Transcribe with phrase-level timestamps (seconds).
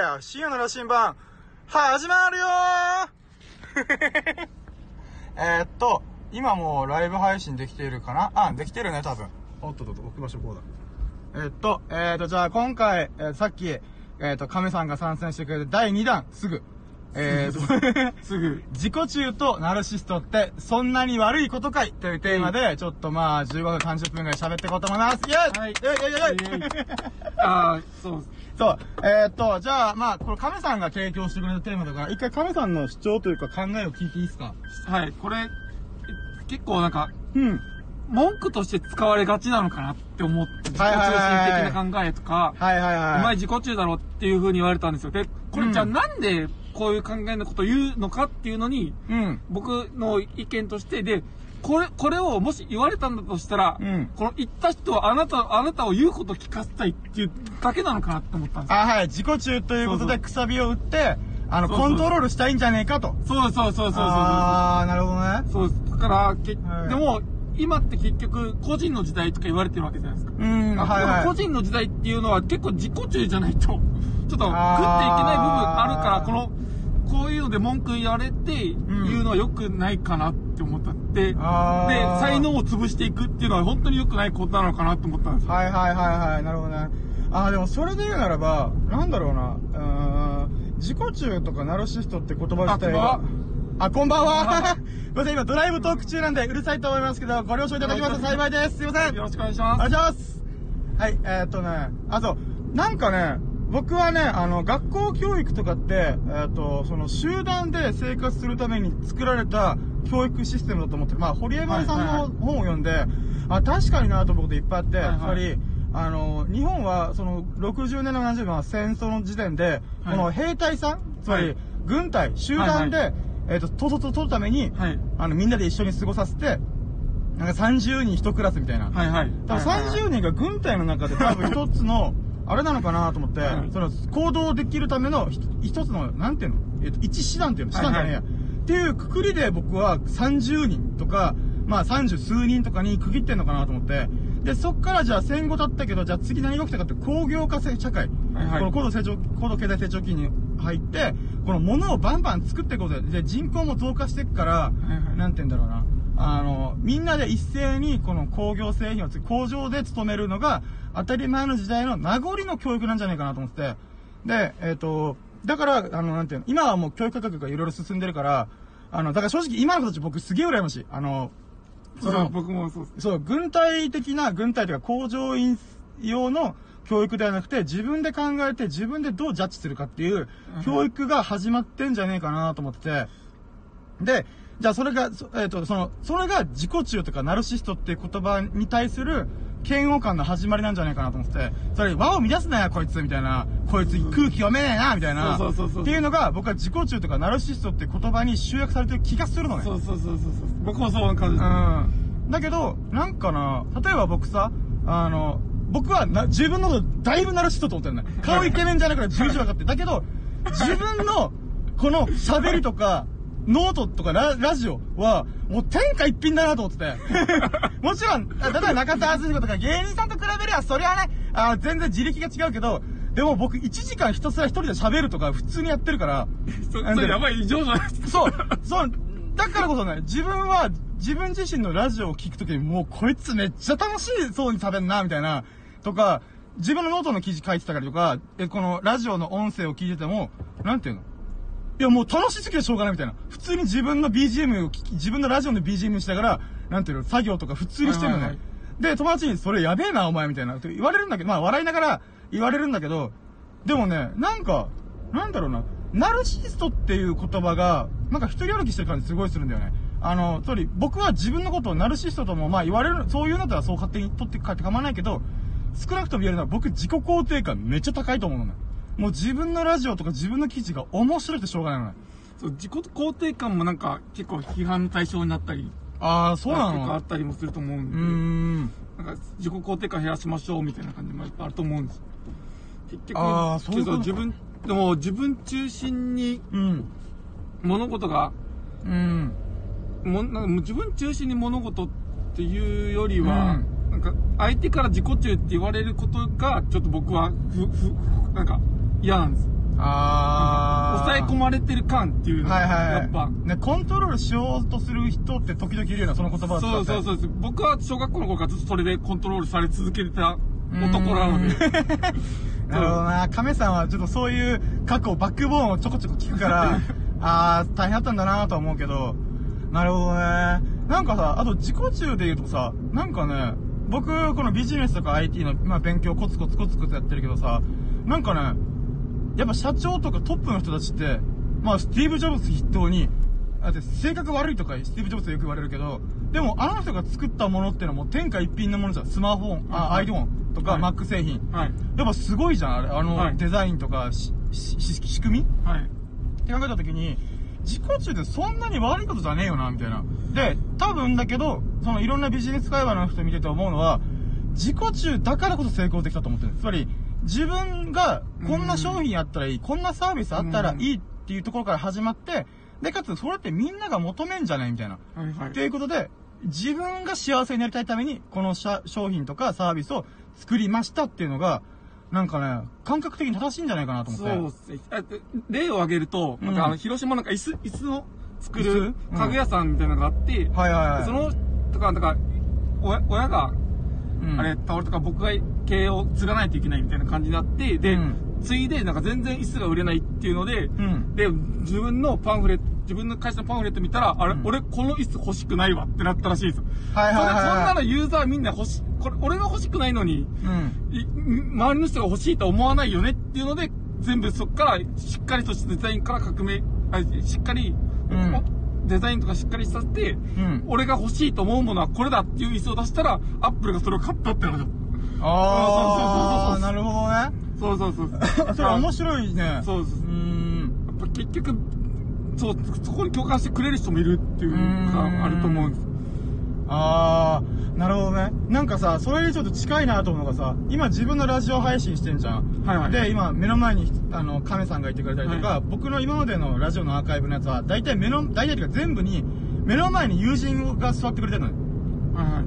[0.00, 1.16] ー深夜の羅針盤、
[1.66, 3.08] 始まるよー
[5.36, 8.30] えーっと、今もうライブ配信できているかな？
[8.34, 9.28] あ、できてるね、多分。
[9.62, 10.60] おっとっとっと、置く場所こうだ。
[11.42, 16.62] えーっと、えーっと、じゃあ今回、えーさっき、えーっと、亀さんが参戦してくれて第2弾、すぐ。
[17.14, 17.56] えー
[18.12, 18.62] っと、 すぐ。
[18.72, 21.92] 自己中とナルシストってそんなに悪いことかい？
[21.92, 25.16] というテーマで、ちょっとまあ、15分30分ぐらい喋っていこうと思います。
[25.26, 26.86] イェイはいイェイイェイイェイ
[27.38, 28.24] ああ、そう。
[28.60, 28.78] そう。
[29.02, 34.54] えーっと、じゃあ、まあ、これ亀さんが提供してくれたテーマだから、一回亀さんの主張というか考えを聞いていいですか？
[34.84, 35.48] はい、これ、え
[36.46, 37.60] 結構なんか、うん。
[38.10, 43.20] 文句として使われがちなのかなって思って、自己中心的な考えとか、はいはいはい。
[43.20, 45.10] お前自己中だろっていう風に言われたんですよ。
[45.10, 49.40] で、これじゃあうんなんでこういう考えのことを言うのかっていうのに、うん。
[49.48, 51.22] 僕の意見として、で、
[51.62, 58.78] これ、これをもし言われたんだとしたら、うんこの言った人はあなた、あなたを言うことを聞かせたいっていうだけなのかなって思ったんですよ。
[58.80, 59.06] あ、はい。
[59.08, 61.16] 自己中ということで、そうそうくさびを打って、
[61.50, 63.16] あの、そうそうコントロールしたいんじゃねえかと。
[63.26, 65.42] そうそうそうそうそうあー、なるほどね。
[65.52, 65.90] そうです。
[65.90, 67.20] だから、けはいでも、
[67.56, 70.32] 今って結局、個人の時代とか言われてるわけじゃないですか。
[70.38, 71.24] うん、あはいはい。
[71.26, 73.78] 個人の時代っていうのは結構自己中じゃないと、ちょっと
[74.28, 74.54] 食っていけない部分
[75.78, 76.50] あるから、この、
[77.10, 85.52] こういうので文句言われて言うのは良くないかなって思ったって、で、才能を潰していくっていうのは本当に良くないことなのかなって思ったんですよ。
[85.52, 86.88] はいはいはいはい、なるほどね。
[87.32, 93.20] あー、でもそれで言うならば、なんだろうな、うーん、自己中とかナルシストって言葉自体が、
[93.78, 94.76] あ、こんばんは。
[94.76, 98.78] す いません、今ドライブトーク中なんでうるさいと思いますけど、ご了承いただきますと幸いです。
[98.78, 99.14] すいません。
[99.14, 99.90] よろしくお願いしお願います。
[99.90, 100.42] します。
[100.98, 102.36] はい、えー、っとね、あと、
[102.74, 103.38] なんかね、
[103.70, 109.78] 僕はね、あの、学校教育とかって、えーっと、その集団で生活するために作られた
[110.10, 111.20] 教育システムだと思ってる。
[111.20, 113.06] まあ、堀江丸さんのはいはいはい本を読んで、
[113.48, 115.56] あ、確かになと思うこといっぱいあって、はいはいつまり、
[115.92, 123.14] あの、日本は、その、60年、70年は戦争の時点で、はいこの兵隊さん、つまりはい、軍隊、集団で、はい
[123.48, 124.98] えーっと、ととと取るために、はい。
[125.18, 126.58] あの、みんなで一緒に過ごさせて、
[127.36, 128.90] なんか30人一クラスみたいな。
[128.90, 129.32] はいはい。
[129.46, 132.14] 多分はいはい30人が軍隊の中で多分一つの、
[132.50, 136.56] あれなのかなと思ってはい、その行動できるためのひ一つの、なんていうの？
[136.82, 137.72] えっと、一師団っていうの？
[137.72, 138.18] 師団じゃねえや。
[138.20, 138.26] はい
[138.60, 141.34] っていうくくりで僕は30人とか、
[141.66, 144.08] まあ30数人とかに区切ってんのかなと思って、
[144.44, 148.08] で、そっからじゃあ戦後経ったけど、じゃあ次何が起きたかって工業化社会。
[148.32, 148.60] はいはい。
[148.60, 150.28] この高度成長、高度経済成長期に
[150.58, 151.14] 入って、
[151.46, 155.16] この物をバンバン作っていくことで、で人口も増加していくから、はいはい。
[155.16, 155.84] なんて言うんだろうな。
[156.22, 160.62] あの、みんなで一斉にこの工業製品をつ工場で勤めるのが
[160.94, 163.76] 当たり前の時代の名残の教育なんじゃないかなと思ってて。
[164.26, 165.16] で、えっ、と、
[165.46, 168.48] だから、あの、なんていうの、今はもう教育科学がいろいろ進んでるから、
[168.92, 170.86] あの、だから正直今の子たち僕すげえ羨ましい。
[170.90, 171.30] あの、
[172.02, 172.88] それは僕もそう。
[172.98, 175.58] そう、軍隊的な、軍隊というか工場員
[176.02, 176.54] 用の
[176.84, 180.28] 教育ではなくて、自分で考えて自分でどうジャッジするかっていう
[180.66, 183.08] 教育が始まってんじゃねえかなと思ってて。
[184.02, 184.26] で、
[184.60, 189.26] じゃあそれが、そえっ、と、その、それが自己中とかナルシストっていう言葉に対する
[189.64, 193.46] 嫌悪感の始まりなんじゃないかなと思ってて、それ、和を乱すなよ、こいつ、みたいな。
[193.70, 195.38] こいつ空気読めねえな、みたいな。
[195.38, 199.64] そうそうそうそうっていうのが、僕は自己中とかナルシストって言葉に集約されてる気がするのね。
[199.64, 200.32] そうそうそうそうそう。
[200.62, 201.42] 僕もそうな感じ。
[201.42, 202.30] うん。
[202.30, 204.50] だけど、なんかな、例えば僕さ、
[204.86, 208.04] あの、僕はな、自分のことだいぶナルシストと思ってるね。
[208.22, 209.66] 顔イケメンじゃないから重々分かってる。
[209.66, 210.04] だけど、
[210.52, 211.32] 自分の、
[211.76, 213.06] この喋りとか、
[213.46, 216.96] ノートとかララジオは、もう天下一品だなと思ってて。
[217.82, 222.82] もちろん、例えば中田敦彦とか芸人さんと比べれば、そりゃね、あ全然自力が違うけど、
[223.14, 226.28] でも僕1時間ひたすら一人で喋るとか普通にやってるから、
[226.70, 227.88] そそれやばい異常じゃない？
[227.88, 228.08] ですか。
[228.08, 228.90] そう、そう、
[229.36, 235.44] だからこそね、自分は、自分自身のラジオを聞くときに、もうこいつめっちゃ楽しいそうに喋んな、みたいな、
[235.82, 236.20] とか、
[236.58, 240.30] 自分のノートの記事書いてたりとか、え、このラジオの音声を聞いてても、
[240.62, 241.02] なんていうの？
[241.80, 243.14] いや、もう楽しすぎてしょうがないみたいな。
[243.30, 248.22] 普通に自分の BGM を自分のラジオの BGM にしながら、なんていうの、作業とか普通にしてるのね。
[248.22, 248.38] はいはい
[248.80, 250.56] で、友達に、それやべえな、お前、みたいな。
[250.56, 252.00] って言われるんだけど、まあ、笑いながら
[252.32, 253.12] 言われるんだけど、
[253.66, 254.68] でもね、なんか、
[255.12, 259.74] なんだろうな、ナルシストっていう言葉が、なんか一人歩きしてる感じすごいするんだよね。
[260.00, 265.20] あの、つまり、僕は自分のことをナルシストとも、まあ言われる、そういうのとはそう勝手に取って帰って構わないけど、
[265.74, 268.52] 少なくとも言えるのは僕自己肯定感めっちゃ高いと思うのね。
[269.00, 271.94] もう自分のラジオとか自分の記事が面白くてしょうがないのね。
[272.38, 278.70] そう自己肯定感もなんか結構批判の対象になったり、ああ、そうな結構あのったりもすると思うんで、うーん。
[278.98, 282.02] なんか自己肯定感減らしましょうみたいな感じもあると思うんです。
[282.90, 284.34] 結局、あーそういう自分、
[284.66, 286.84] でも自分中心にうん。
[287.62, 288.32] 物事が、
[288.84, 289.32] うん。
[290.04, 291.88] もなんか自分中心に物事っ
[292.36, 293.56] ていうよりは、
[293.90, 297.94] うなんか相手から自己中って言われることがちょっと僕はふふ
[298.34, 298.60] なんか
[299.02, 299.48] 嫌なんです
[299.78, 300.98] あー。
[301.06, 302.94] 抑え込まれてる感っていうのが、はいはいはい。
[302.94, 306.60] やっぱ、ね、コントロールしようとする人って時々いるような、その言葉。
[306.60, 307.18] そうそうそう。
[307.40, 310.36] 僕は小学校の頃からずっとそれでコントロールされ続けてた
[310.72, 311.54] 男なので。
[312.68, 313.28] なるほどな。
[313.28, 316.80] 亀さんはちょっとそういう過去、バックボーンをちょこちょこ聞くから、
[317.20, 319.16] あー、大変だったんだなとは思うけど、
[319.72, 320.62] なるほどね。
[320.88, 323.54] なんかさ、あと自己中で言うとさ、なんかね、
[323.88, 327.60] 僕、このビジネスとか IT の、まあ、勉強コツコツコツコツやってるけどさ、
[328.04, 328.60] なんかね、
[329.36, 331.20] やっぱ社長とかトップの人たちって、
[331.62, 333.08] まあ、スティーブ・ジョブズ筆頭に、
[333.62, 336.00] だって性格悪いとかスティーブ・ジョブズよく言われるけど、
[336.32, 339.06] でもあの人が作ったものってのはもう天下一品のものじゃん。
[339.06, 341.40] スマホ、あ、はい iPhone とかはい Mac 製品。
[341.52, 341.72] はい。
[341.96, 342.88] やっぱすごいじゃん、あれ。
[342.88, 345.46] あの、はいデザインとかし、し、し仕組み？
[345.64, 345.80] はい。
[345.82, 347.18] って考えたときに、
[347.62, 350.02] 自己中ってそんなに悪いことじゃねえよな、みたいな。
[350.32, 354.00] で、多分だけど、そのいろんなビジネス会話の人見てて思うのは、
[354.52, 356.54] 自己中だからこそ成功できたと思ってる。
[356.58, 356.88] つまり、
[357.22, 362.46] 自分がこんな商品あったらいい、こんなサービスあったらいいっていうところから始まって、
[362.82, 364.98] で、かつそれってみんなが求めんじゃないみたいな。
[365.14, 365.52] はいはい。
[365.52, 366.10] ということで、
[366.44, 371.62] 自分が幸せになりたいために、この社商品とかサービスを作りましたっていうのが、
[372.10, 374.36] なんかね、感覚的に正しいんじゃないかなと思って。
[374.36, 374.80] そうっすね。
[375.48, 378.04] 例を挙げると、うんなんかあの、広島なんか椅子、椅子を
[378.40, 381.04] 作椅る子家具屋さんみたいなのがあって、はいはいはい。
[381.04, 381.30] その、
[381.72, 382.16] とか、なんか、
[382.82, 383.52] 親親が、
[384.22, 384.40] うん。
[384.40, 385.30] あれ、倒れとか僕が
[385.66, 388.14] 経営を継がないといけないみたいな感じになって、で、うん。
[388.42, 391.14] 継いで、なんか全然椅子が売れないっていうので、うん。
[391.14, 394.40] で、自分のパンフレット、自分の会社のパンフレット見たら、あれ、うん。
[394.46, 396.64] 俺この椅子欲しくないわってなったらしいですよ。
[396.94, 397.44] はいはいはいはい。
[397.44, 400.26] そんなのユーザーみんな欲し、これ、俺が欲しくないのに、
[400.90, 403.70] 周りの人が欲しいと思わないよねっていうので、
[404.00, 407.74] 全部そっからしっかりとしたデザインから革命、あしっかり、
[408.10, 408.59] うん
[408.90, 410.64] デザインとかしっかりさせて、うん。
[410.66, 414.66] 俺が欲しいと思うものはこれだっていう椅子を出したら、アップルがそれを買ったって話だ。
[415.22, 417.30] あー、そうなるほどね。
[417.58, 418.10] そうそうそう。
[418.54, 419.60] それ面白いね。
[419.64, 420.72] そうですうーん。
[420.88, 421.58] やっぱ結局、
[422.36, 424.50] そう、そこに共感してくれる人もいるっていう
[424.86, 425.89] のがあると思うんです。
[426.72, 428.30] あー、なるほどね。
[428.48, 432.62] なんかさ、それにちょっと近いなと思うのがさ、今自分のラジオ配信してんじゃん。
[432.64, 432.92] はいはい。
[432.92, 439.24] で、今、目の前に、あの、亀さんがいてくれたりとか、は僕の今までのラジオのアーカイブのやつは、大体目の、大体というか全部に、
[439.64, 441.54] 目の前に友人が座ってくれてるのよ。
[442.14, 442.42] はいは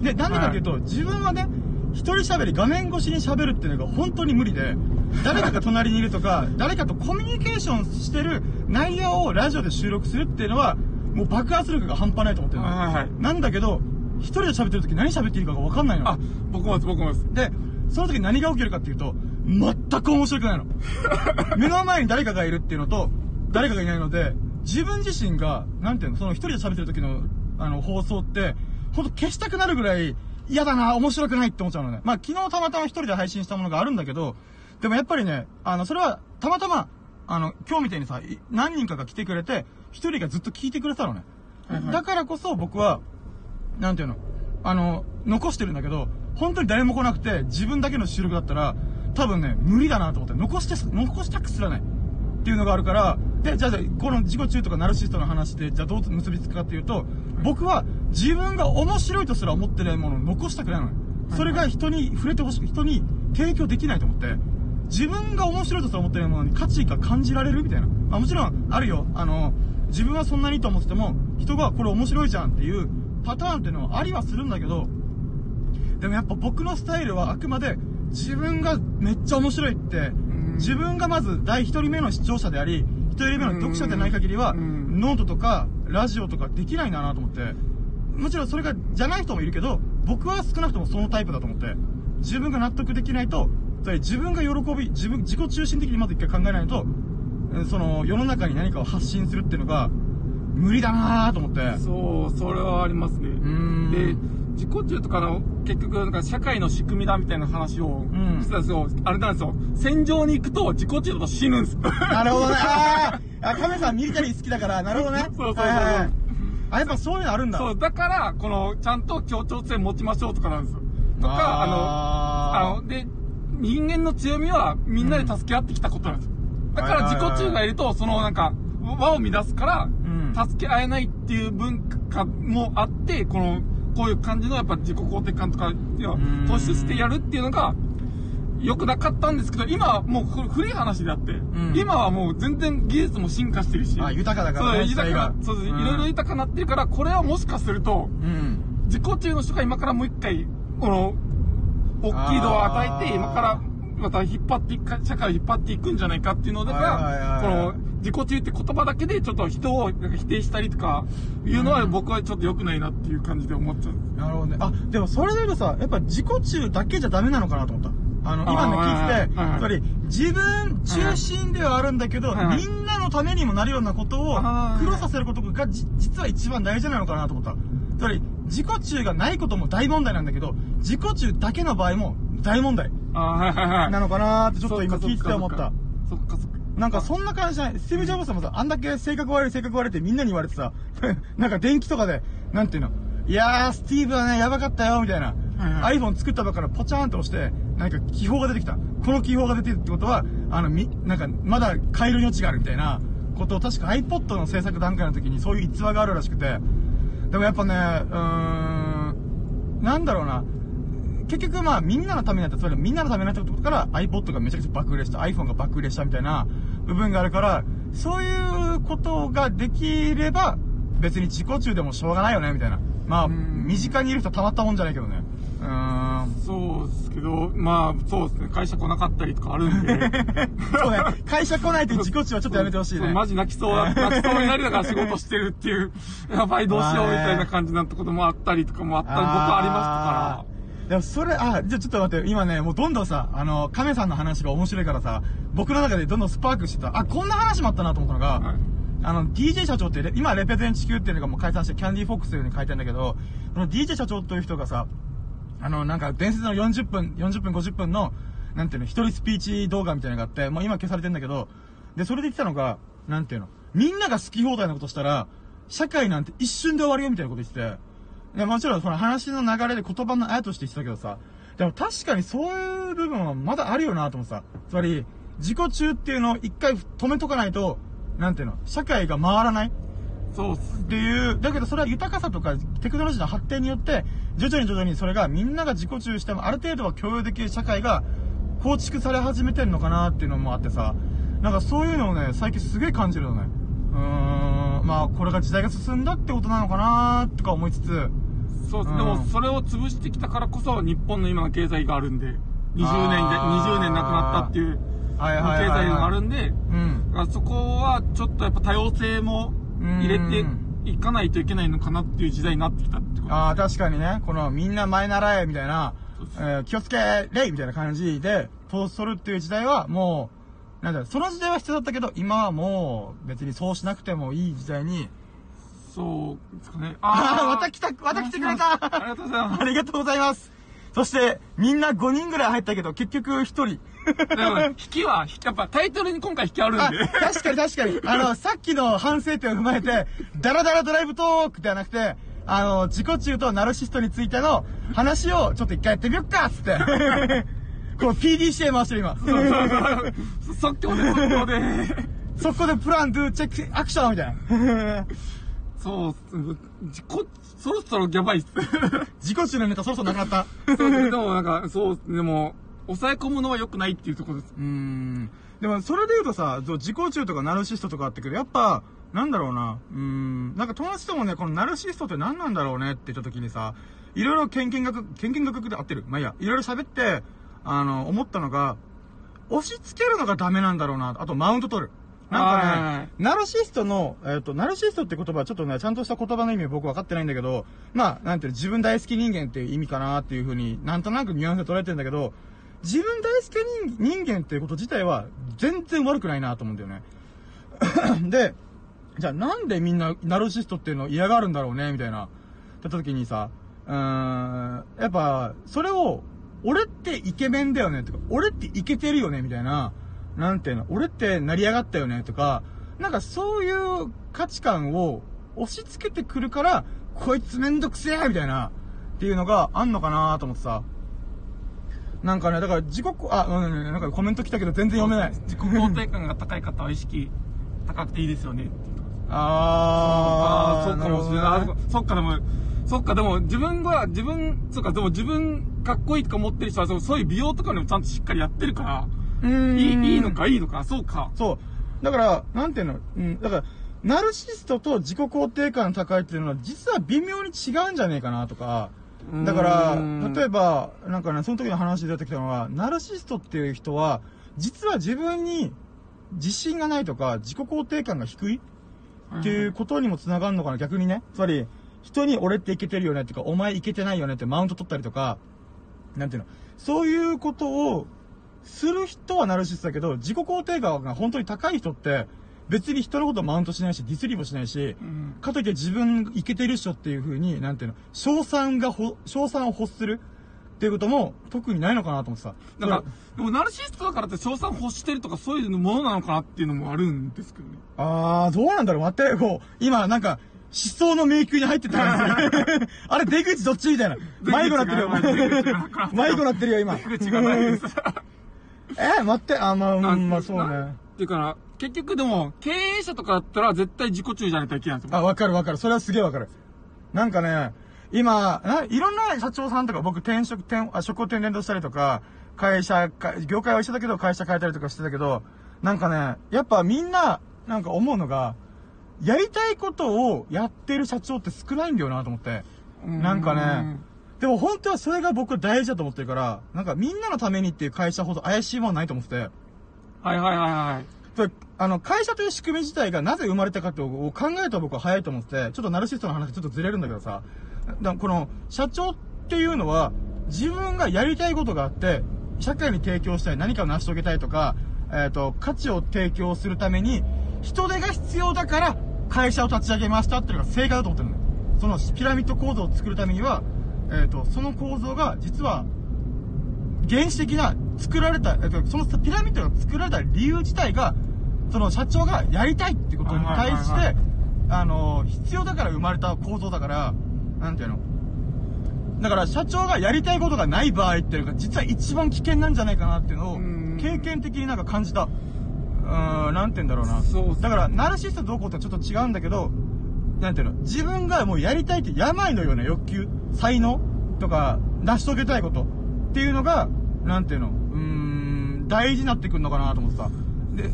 [0.00, 0.04] い。
[0.04, 1.46] で、なんでかっていうと、自分はね、
[1.94, 4.76] 一人喋り、画面越しに喋るっていうのが本当に無理で、
[5.24, 10.76] 誰かが隣にいるとか、誰かとコミュニケーションしてる内容をラジオで収録するっていうのは、
[11.14, 12.68] もう爆発力が半端ないと思ってるの。
[12.68, 13.10] はいはい。
[13.18, 13.80] なんだけど、
[14.20, 16.08] 一人で喋ってる時何喋っていいかが分かんないの。
[16.08, 16.18] あ、
[16.50, 17.26] 僕もです、僕もです。
[17.32, 17.50] で、
[17.90, 19.14] その時何が起きるかっていうと、
[19.46, 20.64] 全く面白くないの。
[21.58, 23.10] 目の前に誰かがいるっていうのと、
[23.50, 27.22] 誰かがいないので、自分自身が、なんていうの、その一人で喋ってる時の、
[27.58, 28.54] あの、放送って、
[28.92, 30.16] ほんと消したくなるぐらい、
[30.48, 32.00] 嫌だな、面白くないって思っちゃうのね。
[32.04, 34.36] まあ、昨日たまたま一人で配信したものがあるんだけど、
[34.80, 36.88] でもやっぱりね、あの、それは、たまたま、
[37.26, 41.22] あの、今日みたいにさ、い何人かが来てくれて、一人がずっと聞いてくれてたのね。
[41.68, 43.00] はいはいだからこそ僕は、
[43.78, 44.16] なんていうの、
[44.64, 48.74] あの、残してるんだけど、本当に誰も来なくて、自分だけの収録だったら、
[49.14, 51.80] 多分ね、無理だなと思って、残してす、残したくすらない。
[51.80, 57.06] っていうのがあるから、で、じゃあ、この自己中とかナルシストの話で、じゃあどう結びつくかっていうと、
[57.44, 60.92] 僕は自分が面白いとすら思ってないものを残したくないのね。
[61.36, 63.02] それが人に触れてほしい、人に
[63.34, 64.36] 提供できないと思って、
[64.86, 67.86] 自分が面白いとすら思ってないものに価値が感じられるみたいな。
[67.86, 69.06] まあもちろん、あるよ。
[69.14, 69.52] あの、
[69.92, 72.88] 自分はそんなにいいと思ってても、人がこれ面白いじゃんっていう
[73.24, 74.88] パターンっていうのはありはするんだけど、
[76.00, 77.76] でもやっぱ僕のスタイルはあくまで
[78.08, 80.54] 自分がめっちゃ面白いって、ん。
[80.56, 84.98] 自分がまず第一人目の視聴者であり、一人目の読者でない限りは、うん。
[84.98, 87.54] ノートとかラジオとかできないんだなと思って、
[88.16, 91.74] もちろんそれがじゃない人もいるけど、僕は少なくともそのタイプだと思って、
[92.20, 93.50] 自分が納得できないと、
[93.84, 97.11] 自分が喜び、自分、自己中心的にまず一回考えないと、うん
[97.64, 99.88] その世の中に何かを発信するっていうのが、
[100.54, 101.78] 無理だなぁと思って。
[101.78, 103.28] そう、それはありますね。
[103.28, 104.14] んで、
[104.52, 108.88] 自己中とかの、結局、なんか社会の仕組みだみたいな話をんしてたんですよ。
[109.04, 109.54] あれなんですよ。
[109.74, 111.80] 戦場に行くと自己中だと死ぬんですよ。
[112.12, 112.54] なるほどね。
[113.44, 115.26] あカメさんミリタリー好きだから、なるほどね。
[115.36, 116.10] そうそうそうはいはいはい
[116.70, 117.58] あ、やっぱそういうのあるんだ。
[117.58, 120.80] そう、だから、この、ちゃんと協調性持ちましょうとかなんですよ。
[121.20, 123.06] とか、あの、ああの、で、
[123.60, 126.32] 人間の強みはみんなで助け合ってきたことなんですよ。
[126.74, 128.52] だから自己中がいると、そのなんか、
[128.82, 130.34] 輪を乱すから、ん。
[130.34, 133.60] 助け合えないっていう文化もあって、この、
[133.94, 135.72] こういう感じのやっぱ自己肯定感とか、
[136.46, 137.74] 突出してやるっていうのが、
[138.60, 141.72] 良くなかったんですけど、今はもう古い話であって、ん。
[141.74, 145.80] 今はもう全然技術も進化してるし、あ豊かだからそう、ね豊かそうです、うん。
[145.80, 148.62] いろいろ豊かになってるから、これはもしかすると、うん。
[148.86, 150.46] 自己中の人が今からもう一回、
[150.80, 151.14] この、
[152.02, 153.60] 大きい度を与えて、今から
[154.02, 161.04] また引っ張っていく、社会を引っ張っていくんじゃないかっていうのではいはいはいが、この、自己中って言葉だけでちょっと人を否定したりとか、
[161.46, 164.18] いうのは僕はちょっと良くないなっていう感じで思っちゃう。
[164.18, 164.56] なるほどね。
[164.58, 168.02] あ、でもそれで言うとさ、やっぱ自己中だけじゃダメなのかなと思った。
[168.24, 174.36] あの、今ね聞いてやっぱり自分中心ではあるんだけど、はいはいみんなのためにもなるようなことを
[174.78, 177.54] 苦労させることがじ実は一番大事なのかなと思った。
[177.98, 182.90] つまり、自己中がないことも大問題なんだけど、自己中だけの場合も大問題。
[183.14, 185.72] なのかなーってちょっと今聞いてて思った。
[186.10, 186.58] そっかそっか。
[186.76, 187.80] なんかそんな感じじゃない。
[187.80, 190.72] スティーブ・ジョブズもさ、あんだけ性格悪い性格悪いってみんなに言われてさ、
[191.38, 192.90] なんか電気とかで、なんていうの、
[193.26, 195.28] いやー、スティーブはね、やばかったよ、みたいな。
[195.28, 198.76] はい iPhone 作ったばっかりポチャーンと押して、なんか気泡が出てきた。
[199.04, 203.00] この気泡が出てるってことは、あの、み、なんか、まだ変える余地があるみたいな
[203.36, 206.58] ことを確か iPod の制作段階の時にそういう逸話があるらしくて、
[207.32, 210.44] でもやっぱね、うーん、なんだろうな、
[211.28, 216.46] 結局まあみんなのためになった、つまりみんなのためになったことから iPod がめちゃくちゃ爆売れした、iPhone が爆売れしたみたいな
[216.84, 220.58] 部分があるから、そういうことができれば、
[221.00, 222.78] 別に自己中でもしょうがないよね、みたいな。
[223.06, 225.22] まあ、うん身近にいる人たまったもんじゃないけどね。
[225.62, 226.30] うーん。
[226.44, 228.48] そうですけど、まあ、そうですね。
[228.52, 229.98] 会社来なかったりとかあるんで。
[230.78, 233.12] そうね、会社来ないという自己中はちょっとやめてほしいね。
[233.12, 235.92] マジ泣きそうだ、 泣きそうになりながら仕事してるっていう、
[236.30, 240.52] やばいどうしようみたいな感じなところもあったりとかもあった、僕はありましたか
[240.88, 245.22] でもそれ、あ、じゃあちょっと待って、今ね、もうどんどんさ、あの、亀さんの話が面白いからさ、
[245.54, 246.96] 僕の中でどんどんスパークしてた。
[246.96, 248.48] あ、こんな話もあったなと思ったのが、ら。
[248.48, 248.56] はい。
[249.04, 253.16] あの、DJ 社長ってレ、今、レペゼン地球っていうのがもう解散して、キャンディーフォックスという風に書いてんだけど、
[253.54, 254.86] その DJ 社長という人がさ、
[255.62, 258.12] あの、なんか、伝説の40分、40分、50分の、
[258.54, 261.48] なんていうの、一人スピーチ動画みたいなのがあって、もう今消されてんだけど、
[261.96, 265.28] で、それで言ってたのが、なんていうの、みんなが好き放題なことしたら、
[265.68, 267.78] 社会なんて一瞬で終わるよみたいなこと言ってて、
[268.36, 271.18] いや、もちろん、その話の流れで言葉のあやとして言ってたけどさ、
[271.56, 275.04] でも確かにそういう部分はまだあるよなと思ってさ、つまり、
[275.38, 277.78] 自己中っていうのを一回止めとかないと、
[278.18, 279.72] なんていうの、社会が回らない
[280.34, 280.80] そうっす。
[280.80, 284.04] っていう、だけどそれは豊かさとかテクノロジーの発展によって、
[284.36, 288.02] 徐々に徐々にそれがみんなが自己中してもある程度は共有できる社会が
[288.62, 290.94] 構築され始めてるのかなっていうのもあってさ、
[291.42, 293.48] なんかそういうのをね、最近すげえ感じるのね。
[293.92, 298.10] うーん、まあこれが時代が進んだってことなのかなとか思いつつ、
[298.70, 298.92] そうです。
[298.92, 302.36] うんでも、それを潰してきたからこそ、日本の今の経済があるんで、20
[302.74, 304.78] 年で、あー20年なくなったっていう、
[305.18, 307.10] はい経はいはいはい済があるんで、うん。
[307.10, 310.44] だからそこはちょっとやっぱ多様性も入れて
[310.84, 313.34] いかないといけないのかなっていう時代になってきたってこと。
[313.34, 315.94] ああ、確かにね、このみんな前習えみたいな
[316.38, 320.30] えー気をつけれいみたいな感じで、通するっていう時代はも
[320.82, 325.08] う、なんだろうその時代は必要だったけど、今はもう別にそうしなくてもいい時代に、
[325.94, 326.96] そうですかね。
[327.00, 328.72] ああ、ーまた来た、また来てくれた。
[328.72, 329.62] ありがとうございます。
[329.62, 329.64] あ。
[329.64, 330.61] りがとうございます
[330.94, 333.64] そして、みんな5人ぐらい入ったけど、結局1人。
[333.68, 336.98] 引きは、やっぱタイトルに今回引きあるんあ、で。
[337.06, 338.00] 確かに確かに。
[338.04, 340.06] あの、さっきの反省点を踏まえて、
[340.38, 346.76] ダラダラドライブトークではなくて、あの、自己中とナルシストについての話をちょっと一回やってみよっかっつって。
[347.98, 349.16] この PDCA 回してる今。
[349.16, 351.60] そうそうそう即興で、即興で。
[352.36, 355.06] そこでプラン、ドゥ、チェック、アクションみたいな。
[355.78, 356.36] そうっす、
[356.82, 357.04] 自己、
[357.62, 358.46] そろそろやばいっす。
[359.22, 360.76] 自己中のネタそろそろなくなった。
[360.76, 364.52] そうでもなんか、そうでも、抑え込むのは良くないっていうところです。
[364.58, 365.30] うーん。
[365.60, 368.34] でも、それで言うとさ、自己中とかナルシストとかあってくる。
[368.34, 369.78] やっぱ、なんだろうな。
[369.92, 370.56] うーん。
[370.56, 373.74] なんか友達ともね、このナルシストって何なんだろうねって言った時にさ、
[374.16, 376.04] いろいろ研究学、研究学で合ってる。
[376.08, 376.34] まあいいや。
[376.40, 377.22] いろいろ喋って、
[377.62, 378.76] あの、思ったのが、
[379.50, 381.14] 押し付けるのがダメなんだろうな。
[381.16, 381.92] あと、マウント取る。
[382.32, 392.32] なんかはいね、ナルシストの、えっ、と、ナルシストって言葉はちょっとね、ちゃんとした言葉の意味僕分かってないんだけど、まあ、なんていうの、自分大好き人間っていう意味かなっていうふうに、なんとなくニュアンスで捉えてるんだけど、
[392.82, 397.02] 自分大好き人人間っていうこと自体は全然悪くないなと思うんだよね。
[398.28, 398.54] で、
[399.18, 402.24] じゃあなんでみんなナルシストっていうのを嫌がるんだろうねみたいな。
[402.24, 402.28] っ
[402.82, 403.50] て時にさ、
[403.86, 406.22] うーん、やっぱ、それを、
[406.64, 409.92] 俺ってイケメンだよねとか、俺ってイケてるよねみたいな、
[410.36, 412.62] なんていうの、俺って成り上がったよねとか、
[412.98, 415.22] なんかそういう価値観を
[415.56, 416.84] 押し付けてくるから、
[417.14, 418.70] こいつめんどくせえみたいな、
[419.16, 420.82] っていうのがあんのかなと思ってさ。
[422.22, 425.32] なんかね、だから自己、あ、うん、なんかコメント来たけど全然読めない。
[425.32, 427.30] 自己肯定感が高い方は意識
[427.86, 431.66] 高くていいですよねっていうあー、そうかもしれない。
[431.66, 432.38] ねあそっか、でも、
[432.86, 439.08] そっか、でも、自分が、自分、そっか、でも自分、かっこいいとか思ってる人は、そうそういう美容とかでもちゃんとしっかりやってるから、
[439.42, 439.78] うーん。
[439.78, 441.30] いい、いいのか、いいのか、そうか。
[441.34, 441.58] そ
[442.00, 442.04] う。
[442.04, 442.98] だから、なんていうの？
[443.16, 443.64] うん、だから、
[444.02, 448.90] ナルシストと自己肯定感高いっていうのは、実は微妙に違うんじゃねえかなとか、
[449.44, 449.94] だから
[450.34, 454.20] 例えば、なんかね、その時の話で出てきたのは、ナルシストっていう人は、
[454.56, 455.72] 実は自分に
[456.32, 458.60] 自信がないとか、自己肯定感が低い
[459.38, 461.22] っていうことにも繋がるのかな、逆にね。
[461.34, 461.66] つまり、
[462.02, 465.38] 人に俺っていけてるよねっていうか、お前いけてないよねってマウント取ったりとか、
[466.16, 468.06] なんていうの、そういうことを
[468.64, 472.26] する人はナルシストだけど、自己肯定感が本当に高い人って、
[472.68, 480.20] 別に人のことをマウントしないし、ディスりもしないし、うんかといって自分いけてるっしょっていう風に、なんていうの、賞賛がほ、賞賛を欲する？
[480.76, 482.54] っていうことも特にないのかなと思ってさ。
[482.80, 483.02] だから、
[483.36, 487.78] でもナルシストだからって賞賛欲してるとかそういうものなのかなっていうのもあるんですけどね。
[487.96, 490.40] あー、どうなんだろう待って、こう、今、なんか、
[490.72, 492.88] 思想の迷宮に入ってった感じする。
[493.06, 494.16] あれ、出口どっちみたいな。
[494.40, 495.08] 迷子なってるよ。
[496.12, 496.96] 迷子なってるよ、今。
[496.96, 497.84] 出口がないです。
[498.98, 500.96] え、待って、あ、まあ、うん、まあ、そうなね。
[501.14, 505.16] っていうから、結局でも、経営者とかだったら絶対自己中じゃないといけないんですよ。
[505.18, 505.76] あ、わかるわかる。
[505.78, 506.48] それはすげえわかる。
[507.12, 507.72] なんかね、
[508.12, 512.22] 今、ないろんな社長さんとか僕転職、転、あ、職を転々としたりとか、
[512.56, 515.42] 会社か、業界は一緒だけど会社変えたりとかしてたけど、
[515.82, 518.54] なんかね、やっぱみんな、なんか思うのが、
[519.22, 522.64] やりたいことをやってる社長って少ないんだよなと思って。
[523.04, 523.98] なんかね、
[524.42, 529.36] でも本当はそれが僕大事だと思ってるから、なんかみんなのためにっていう会社ほど怪しいものないと思ってて。
[529.36, 529.50] はい
[530.24, 531.00] はいはいは
[531.46, 531.50] い。
[531.78, 537.42] あの、会社という仕組み自体がなぜ生まれたかってを考えると僕は早いと思ってて、ちょっとナルシストの話ちょっとずれるんだけどさ、
[538.02, 539.14] だこの、社長っ
[539.48, 540.10] ていうのは、
[540.46, 542.24] 自分がやりたいことがあって、
[542.58, 544.74] 社会に提供したい、何かを成し遂げたいとか、
[545.12, 547.22] えっ、と、価値を提供するために、
[547.62, 548.96] 人手が必要だから、
[549.28, 551.42] 会社を立ち上げましたっていうのが正解だと思ってるのよ。
[551.78, 553.62] そのピラミッド構造を作るためには、
[554.12, 555.84] えっ、と、その構造が、実は、
[557.08, 561.14] 原始的な作られた、えっと、そのピラミッドが作られた理由自体が、
[561.70, 564.20] その社長がやりたいってことに対しはいはいはいて、
[564.68, 567.14] あの、必要だから生まれた構造だから、
[567.58, 567.98] なんていうの？
[569.20, 575.24] だから社長がやりたいことがない場合っていうのが実は一番危険なんじゃないかなっていうのをうん経験的になんか感じた。
[575.24, 577.22] うーん、なんて言うんだろうな。
[577.22, 579.70] そうだから、ナルシストどうこうってちょっと違うんだけど、
[580.40, 584.00] なんていうの、自分がもうやりたいって病のような欲求、才能
[584.42, 585.86] とか、成し遂げたいことっ
[586.34, 586.88] ていうのが、
[587.24, 590.30] なんていうの、うーん、大事になってくるのかなと思ってさ。
[590.74, 590.90] で、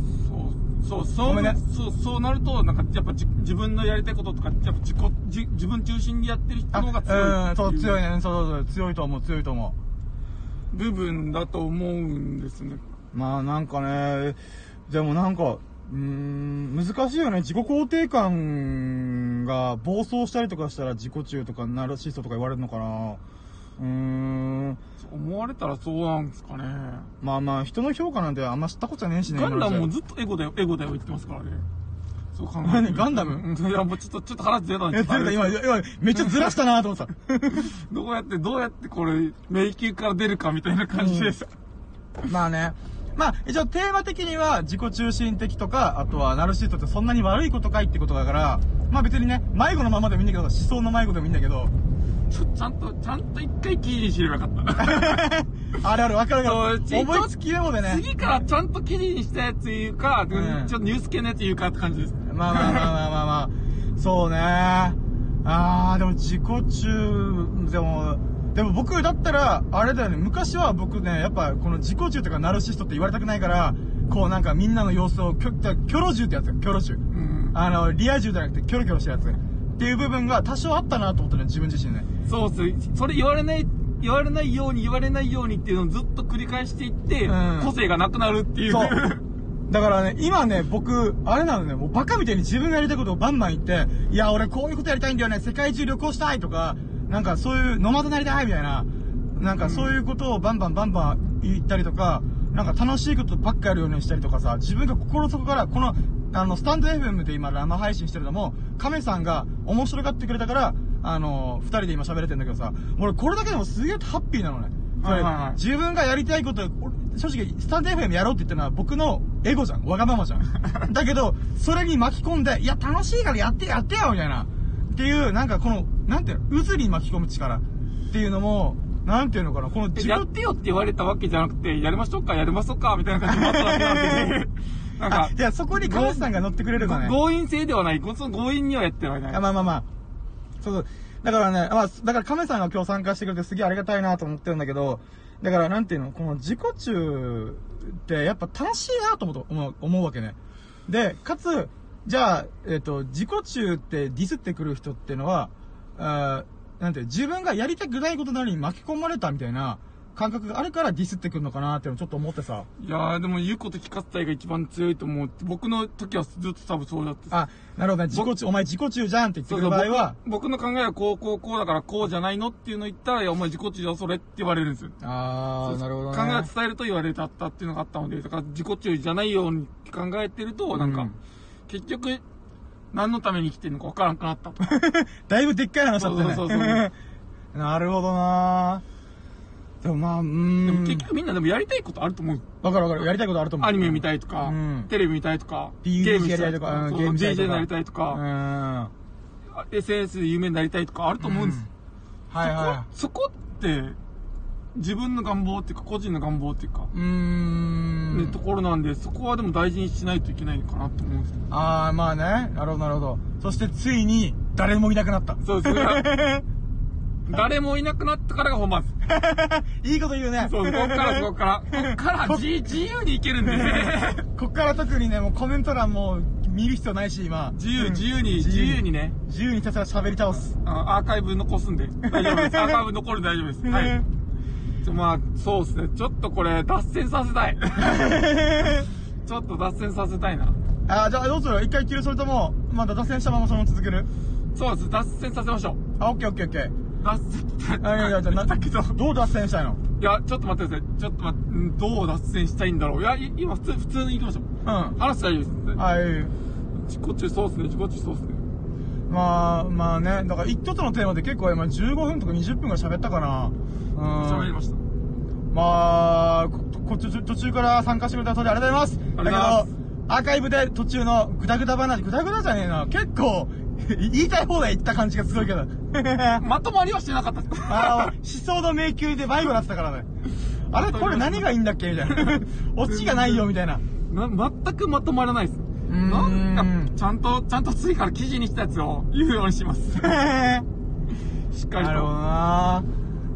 [0.82, 4.96] そう、そう、ねそう、そうなると、なんか、やっぱじ自分のやりたいこととか、やっぱ自己、
[5.28, 8.08] じ自分中心にやってる人の方が強いうん、そう、強いね。
[8.10, 9.74] そうそうそう、強いと思う、強いと思
[10.74, 12.76] 部分だと思うんですね。
[13.14, 13.16] う。
[13.16, 14.36] まあ、なんかね、
[14.90, 15.56] でもなんか、
[15.90, 17.38] うーん、難しいよね。
[17.38, 23.16] 自己肯定感が暴走したりとかしたら自己中とかナルシストとか言われるのかな。
[23.80, 24.78] うーん。
[25.10, 26.64] 思われたらそうなんですかね。
[27.22, 29.40] まあまあ、人の評価なんてあんま知ったことはねえしね。
[29.40, 31.52] ガンダムもずっとエゴだよ、エゴだよ言ってますからね。
[32.38, 37.38] そう考えて何ガンダムうんいや、もうちょっと、ちょっと話ずれたん代ですえ、ずれた、今、今、めっちゃずらしたなと思ってた。
[37.90, 41.46] どうやって、どうやってこれ、迷宮から出るかみたいな感じでした。
[42.30, 42.74] まあね。
[43.16, 48.60] まあ、一応テーマ的には自己中心的とか、あとはナルシストってそんなに悪いことかいってことだから、
[48.92, 51.68] まあ別にね、迷子のままでもいいんだけど、思想の迷子でもいいんだけど、
[52.28, 55.42] ちょ、ちゃんと、ちゃんと一回記事にすればよかった。
[55.90, 57.00] あるある、わかるわかる。
[57.00, 57.92] 思いつきメモでね。
[57.96, 62.14] 次からちゃんと記事にしたやつ言うか、んちょっとニュース系のやつ言うかって感じです。
[62.34, 63.48] まあまあまあまあまあまあ。
[63.96, 64.38] そうね。
[64.40, 68.16] あー、でも自己中、でも、
[68.54, 73.74] でも僕だったら、あれだよね、昔は僕ね、やっぱこの自己中とかナルシストって言われたくないから、
[74.10, 76.94] こうなんかみんなの様子を、キョロ銃ってやつよ、キョロ銃。
[76.94, 77.50] うん。
[77.54, 79.32] あの、リア充じゃなくてキョロキョロしたやつ。
[79.78, 82.04] っていう部分が多少あったなと思ったね、自分自身ね。
[82.28, 82.62] そうっす。
[82.96, 83.66] それ言われない、
[84.00, 88.72] 言われないように言われないようにっていうのをずっと繰り返していって、うん個性がなくなるっていう。
[88.72, 88.88] そう。
[89.70, 96.74] だからね、今ね、僕、あれなのね、もうバカみたいに自分がやりたいことをバンバン言って、いや、俺こういうことやりたいんだよね、世界中旅行したいとか、
[97.08, 98.84] なんかそういう、ノマドなりたいみたいな、
[99.38, 105.94] なんかそういうことをバンバンバンバン言ったりとか、なんか楽しいことばっかやるようにしたりとかさ、自分が心の底から、この、
[106.32, 114.68] あの、スタンド FM で今生配信してるのも、亀さんが面白がってくれたから、あの、二人で今喋れてんだけどさ、俺これだけでもすげえハッピーなのね。
[115.02, 119.84] はいはいはい自分がやりたいこと、俺正直、スタンド FM やろうって言ったのは僕のエゴじゃん。
[119.84, 120.42] わがままじゃん。
[120.92, 124.46] だけど、それに巻き込んで、いや、楽しいからやってやってよみたいな。
[124.92, 127.60] っていう、なんかこの、なんていうの、渦に巻き込む力っ
[128.12, 133.94] ていうのも、なんていうのかな、この自分、やってよって言われたわけじゃなくて、やりましょうか、やりましょうか、みたいな感じになっただけなん
[134.28, 134.48] で、
[134.98, 137.08] なんか、あいや、そこにカメさんが乗ってくれればね。
[137.08, 139.34] 強引性ではない、強引にはやってはいない。
[139.34, 139.82] あまあまあまあ。
[140.60, 140.86] そうそう。
[141.22, 145.00] だからね、まあ、だから亀さんが今日参加してくれてすげえありがたいなと思ってるんだけど、
[145.42, 147.58] だからなんていうの、この自己中
[147.90, 150.34] ってやっぱ楽しいなと思うと思う思うわけね。
[150.88, 151.68] で、かつ、
[152.06, 155.50] じゃあ、えっ、と、自己中ってディスってくる人っていうのは、
[155.98, 159.78] あーなんて、自分がやりたくないことなのに巻き込まれたみたいな
[160.18, 162.64] 感覚があるからディスってくるのかなっていうのちょっと思ってさ。
[162.84, 165.30] いやー、でも言うこと聞かせたいが一番強いと思う。
[165.44, 167.28] 僕の時はずっと多分そうだって。
[167.30, 168.08] あ、なるほどね。
[168.08, 174.90] 自己中、お前自己中じゃんって言ってくる場合は、僕僕の考えはこうこうこうだからこうじゃないのっていうの言ったら、いや、お前自己中だそれって言われるんですよ。
[175.02, 176.16] あー、なるほどね。
[176.16, 181.14] 考えを伝えると言われたったっていうのがあったので、だから自己中じゃないように考えてると、なんか、うん
[181.68, 182.18] 結局、
[182.94, 184.62] 何のために生きてるのか分からんくなったと。
[185.28, 186.34] だいぶでっかい話だったね。
[186.34, 186.92] そうそうそうそう
[187.58, 188.82] なるほどな
[189.82, 190.66] でもまあ、うーん。
[190.66, 192.40] でも結局みんなでもやりたいことあると思う。
[192.62, 193.06] わかるわかる。
[193.06, 193.68] やりたいことあると思う。
[193.68, 198.90] アニメ見たいとか、うんテレビ見たいとか、PUBG やりたいとかゲーム見たいとか DJ になりたいとうか、ん。
[199.70, 201.64] SNS で有名になりたいとかあると思うんです。
[202.28, 203.82] はいはそこそこって、
[204.76, 206.96] 自分の願望っていうか、個人の願望っていうか、い。
[206.96, 208.18] うーん。
[208.18, 211.36] ね、ところなんで、そこはでも大事にしないといけないのかなと思うんですよ。
[211.50, 212.22] あー、まあね。
[212.54, 213.18] なるほどなるほど。
[213.42, 215.36] そしてついに、誰もいなくなった。
[215.46, 215.74] そうです。
[217.30, 218.94] 誰もいなくなったからが本番です。
[219.92, 220.48] いいこと言うね。
[220.50, 221.62] そう、こっから、こっから。
[221.70, 223.52] こっから自自由にいけるんで。
[224.38, 227.50] こっから特にね、もうコメント欄も見る必要ないし、今。
[227.54, 228.92] 自由、うん自由に、自由に。
[228.92, 229.12] ね。
[229.26, 230.58] 自由にひたすら喋り倒す。
[230.64, 231.86] あアーカイブ残すんで。
[232.10, 232.56] 大丈夫です。
[232.58, 233.66] アーカイブ残るんで大丈夫です。
[233.66, 234.02] はい。
[234.92, 235.88] まあ、そうですね。
[235.94, 237.58] ちょっとこれ、脱線させたい。
[239.26, 240.48] ちょっと脱線させたいな。
[240.88, 241.62] あー、じゃあどうする？
[241.62, 242.02] 一回切る？
[242.02, 244.06] それとも、まだ脱線したままそのまま続ける？
[244.54, 244.88] そうです。
[244.90, 245.76] 脱線させましょう。
[246.00, 246.87] あ、オッケーオッケーオッケー。
[247.12, 247.80] 脱線。
[247.82, 248.82] あいやいや、じゃあな、だけど。
[248.82, 249.76] どう脱線したいの？
[250.00, 251.00] いや、ちょっと待ってください。
[251.00, 253.00] ちょっと待って、んどう脱線したいんだろう。
[253.00, 254.42] いや、い今普通、普通に行きましょう。
[254.42, 254.98] うん。
[254.98, 255.80] 話大丈夫です。
[255.82, 256.24] あ、いい
[256.86, 258.28] 自己中そうですね、自己中そうですね。
[259.10, 263.50] まあ、まあね、だから一つのテーマで結構今15分とか20分ぐらい喋ったかな。
[263.96, 264.22] うん。
[264.30, 264.76] 喋りました。
[265.54, 266.58] まあ、こ
[266.90, 269.00] こ途中途中から参加してくれた通りありがとうございます。
[269.00, 272.86] ありがとうございますだけど、アーカイブで途中のグダグダ話、グダグダじゃねえな。
[272.86, 273.48] 結構、
[274.12, 275.64] 言いたい放題言った感じがすごいけど。
[276.42, 277.40] まとまりはしてなかった。
[277.70, 280.04] あの、思想の迷宮で迷子になってたからね。
[280.72, 281.90] あれこれ何がいいんだっけ？
[281.90, 282.40] みたいな。
[282.76, 283.78] オチがないよ、みたいな。
[284.12, 285.58] な、全くまとまらないです。
[285.90, 286.10] ーん
[286.54, 289.92] なんか、ちゃんと、ちゃんと次から記事にしたやつを言うようにします。
[289.92, 289.96] し
[291.64, 292.18] っかりなるほどと。
[292.18, 292.82] な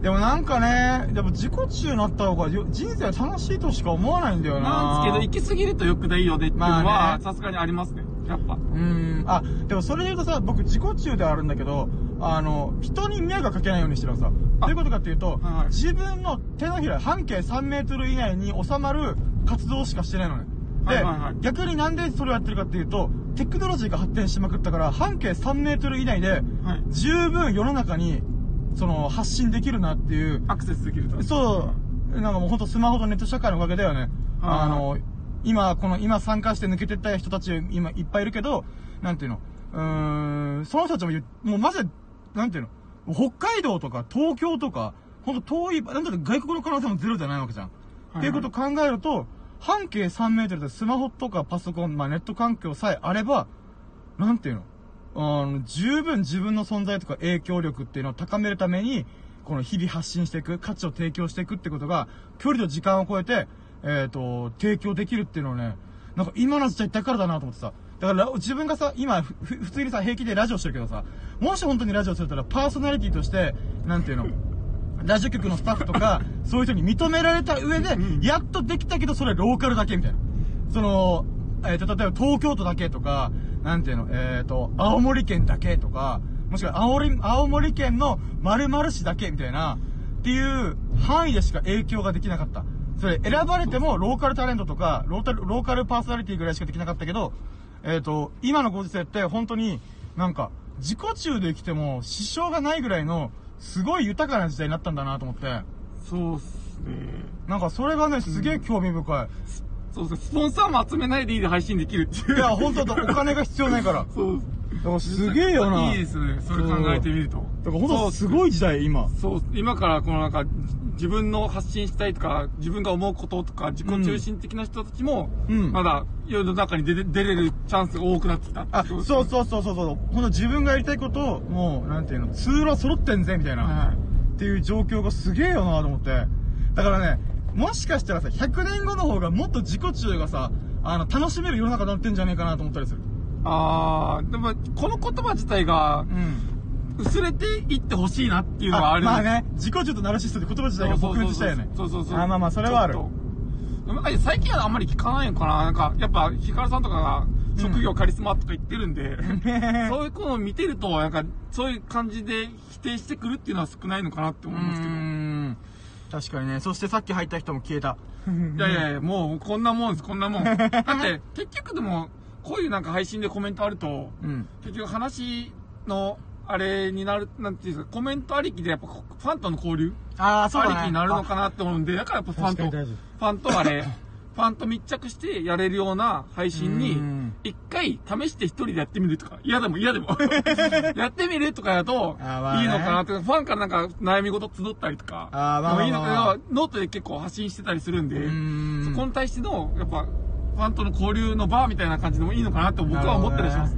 [0.03, 8.03] でもなんかね、でも自己中になった方がよ人生は楽しいとしか思わないんだよななんですけど、行き過ぎると良くないよねっていうのまあは、ねさすがにありますね。
[8.27, 8.55] やっぱ。
[8.55, 9.25] うーん。
[9.27, 11.89] あ、でもそれで言うとさ、僕自己中ではあるんだけど、
[12.21, 14.31] あの、人に迷惑かけないようにしてるのさ。
[14.61, 20.45] どういうことかっていうと、はい自分の手のひら、半径3メートル以内に収まる活動しかしてないのね。
[20.89, 26.43] で、はいはいはい逆になんでそれをやってるかっていうと、テクノロジーが発展しまくったから、半径3メートル以内で、はい。
[26.89, 28.23] 十分世の中に、
[28.75, 31.23] その、発信できるなっていう、アクセスできると。
[31.23, 31.73] そ
[32.15, 34.01] う、なんかもうほんとスマホとネット社会のおかげだよね。
[34.01, 34.09] はい
[34.43, 34.99] あの、
[35.45, 38.65] 今、この、今参加して抜けてった人たち、今いっぱいいるけど、
[39.01, 39.41] なんていうの、
[39.73, 41.89] うーん、その人たちももうまず、
[42.35, 42.69] なんていう
[43.07, 47.67] の、北海道とか東京とか、ほんと遠い、なんだって外国の可能性もゼロじゃないわけじゃん。
[47.67, 47.71] い
[48.19, 49.27] っていうことを考えると、
[49.59, 53.47] 半径3メートルでスマホとかパソコン、まあネット環境さえあれば、
[54.19, 54.63] なんていうの？
[55.15, 59.07] あの、十分自分の存在とか影響力っていうのを高めるために、
[59.45, 63.47] この日々発信していく、価値を提供していくってことが、距離と時間を超えて、
[63.83, 65.77] えっ、と、提供できるっていうのをね、
[66.17, 67.73] なんか今の時代だからだなと思ってさ。
[68.01, 71.05] だから自分がさ、今、普通にさ、平気でラジオしてるけどさ、
[71.41, 73.55] もし本当にラジオするたら、パーソナリティとして、
[73.87, 74.27] なんていうの
[75.05, 80.19] ラジオ局のスタッフとか、 そういう人に認められた上で、やっとできたけど、それローカルだけみたいな。
[80.71, 81.25] その、
[81.65, 83.31] えっ、と、例えば東京都だけとか、
[83.63, 89.79] なんていうの、えっ、と、青森県だけとか、もしくは青森、青森県の〇〇市だけみたいな、
[90.19, 92.65] っていう範囲でしか影響ができなかった。
[93.01, 97.33] それ、選ばれてもローカルタレントとか、ロータル、ローカルパーソナリティぐらいしかできなかったけど、
[97.83, 99.81] えっ、と、今のご時世って本当に
[100.17, 105.63] なんか、自己中で生きても支障がないぐらいの、すごい豊かな時代になったんだなと思って、
[106.09, 107.25] そうっすね。
[107.47, 109.29] なんかそれがね、すげえ興味深い。
[109.95, 110.27] そうですね。
[110.29, 112.37] スポンサーも集めないでいいで配信できるっていう。
[112.37, 114.01] いや、本当だ、お金が必要ないから。
[114.01, 114.41] だ そう。
[114.83, 115.93] からすげえよな。
[115.93, 116.39] いいですね。
[116.41, 117.37] それ考えてみると。
[117.65, 119.09] だから本当すごい時代、今。
[119.11, 120.45] そう、今からこのなんか、
[120.95, 128.67] 自分の発信したいとか、自分が思うこととか、自己中心的な人たちも、うんまだ世の中に出れ出れるチャンスが多くなってきた。
[128.73, 129.75] あ、そうそうそうそうそう。
[130.15, 133.65] ほんと自分がやりたいことを、もう、なんていうの、通路揃ってんぜ、みたいな。
[133.65, 133.97] はい。
[133.97, 136.27] っていう状況がすげえよなと思って。
[136.75, 137.19] だからね、
[137.55, 140.51] もしかしたらさ、100年後の方がもっと自己中がさ、
[140.85, 143.01] あの、楽しめる世の中になってんじゃねえかなと思ったりする。
[143.45, 146.53] あー、でも、この言葉自体がう、ん。
[146.99, 149.05] 薄れていってほしいなっていうのはある。
[149.05, 151.69] まあね、自己中とナルシストって言葉自体が僕立したよね。
[151.75, 152.19] そうそうそう。
[152.19, 152.99] あまあまあそれはある
[154.19, 157.27] 最近はあんまり聞かないのかななんか、やっぱ、ヒカルさんとかが、
[157.59, 159.17] 職業カリスマとか言ってるんで、
[159.89, 164.95] そういうのを見てると、なんか、そういう感じで否定してくるっていうのは少ないのかなって思いますけど。
[166.13, 166.61] 確かにね。
[166.61, 167.97] そしてさっき入った人も消えた。
[168.29, 170.45] いやいやいや、もうこんなもんです、こんなもん。
[170.45, 170.69] だって、
[171.35, 172.11] 結局でも、
[172.43, 174.47] こういうなんか配信でコメントあると、うん。
[174.63, 175.51] 結局話
[175.87, 180.75] の、あれになる、なんていうんですか、コメントありきでやっぱファンとの交流ああ、そうだね。
[180.75, 183.85] ありきになるのかなって思うんで、だからやっぱファンと、ファンとあれ、
[184.35, 190.09] ファンと密着してやれるような配信うにん、一回試して一人でやってみるとか、嫌でも嫌でも、
[190.97, 192.17] やってみるとかやと
[192.55, 195.29] いいのかなって、ファンからなんか悩み事集ったりとか、
[195.69, 198.85] でもいいのかノートで結構発信してたりするんで、ん。
[198.85, 203.77] そこに対しての、やっぱ、ファンとの交流の場みたいな感じでもいいのかなって僕は思ったりします。